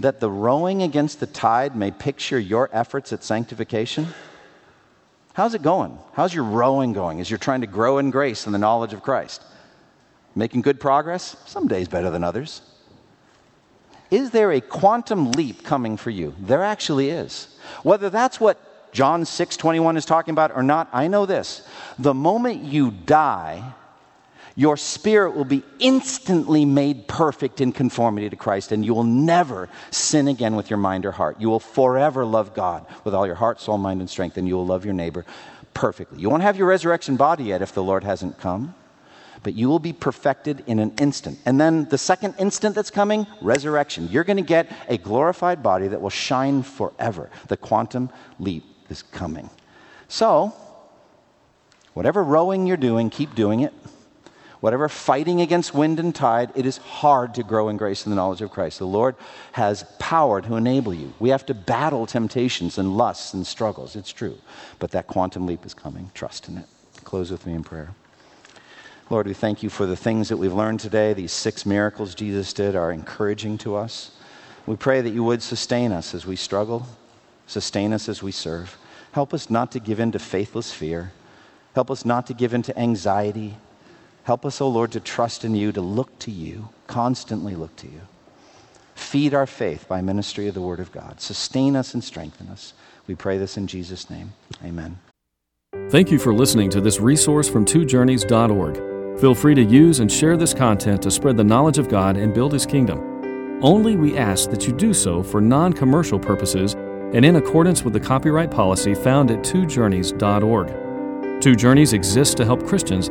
[0.00, 4.08] that the rowing against the tide may picture your efforts at sanctification.
[5.34, 5.98] How's it going?
[6.12, 9.02] How's your rowing going as you're trying to grow in grace and the knowledge of
[9.02, 9.42] Christ?
[10.34, 11.36] Making good progress?
[11.46, 12.62] Some days better than others.
[14.10, 16.34] Is there a quantum leap coming for you?
[16.38, 17.56] There actually is.
[17.82, 21.66] Whether that's what John 6 21 is talking about or not, I know this.
[21.98, 23.72] The moment you die,
[24.54, 29.68] your spirit will be instantly made perfect in conformity to Christ, and you will never
[29.90, 31.40] sin again with your mind or heart.
[31.40, 34.54] You will forever love God with all your heart, soul, mind, and strength, and you
[34.54, 35.24] will love your neighbor
[35.74, 36.20] perfectly.
[36.20, 38.74] You won't have your resurrection body yet if the Lord hasn't come,
[39.42, 41.38] but you will be perfected in an instant.
[41.46, 44.08] And then the second instant that's coming, resurrection.
[44.08, 47.30] You're going to get a glorified body that will shine forever.
[47.48, 49.50] The quantum leap is coming.
[50.08, 50.54] So,
[51.94, 53.72] whatever rowing you're doing, keep doing it.
[54.62, 58.16] Whatever fighting against wind and tide, it is hard to grow in grace and the
[58.16, 58.78] knowledge of Christ.
[58.78, 59.16] The Lord
[59.50, 61.12] has power to enable you.
[61.18, 63.96] We have to battle temptations and lusts and struggles.
[63.96, 64.38] It's true.
[64.78, 66.12] But that quantum leap is coming.
[66.14, 66.66] Trust in it.
[67.02, 67.92] Close with me in prayer.
[69.10, 71.12] Lord, we thank you for the things that we've learned today.
[71.12, 74.12] These six miracles Jesus did are encouraging to us.
[74.64, 76.86] We pray that you would sustain us as we struggle,
[77.48, 78.78] sustain us as we serve.
[79.10, 81.10] Help us not to give in to faithless fear.
[81.74, 83.56] Help us not to give in to anxiety.
[84.24, 87.74] Help us, O oh Lord, to trust in you, to look to you, constantly look
[87.76, 88.00] to you.
[88.94, 91.20] Feed our faith by ministry of the Word of God.
[91.20, 92.72] Sustain us and strengthen us.
[93.06, 94.32] We pray this in Jesus' name.
[94.64, 94.98] Amen.
[95.90, 99.20] Thank you for listening to this resource from twojourneys.org.
[99.20, 102.32] Feel free to use and share this content to spread the knowledge of God and
[102.32, 103.60] build His kingdom.
[103.62, 107.92] Only we ask that you do so for non commercial purposes and in accordance with
[107.92, 111.42] the copyright policy found at twojourneys.org.
[111.42, 113.10] Two Journeys exists to help Christians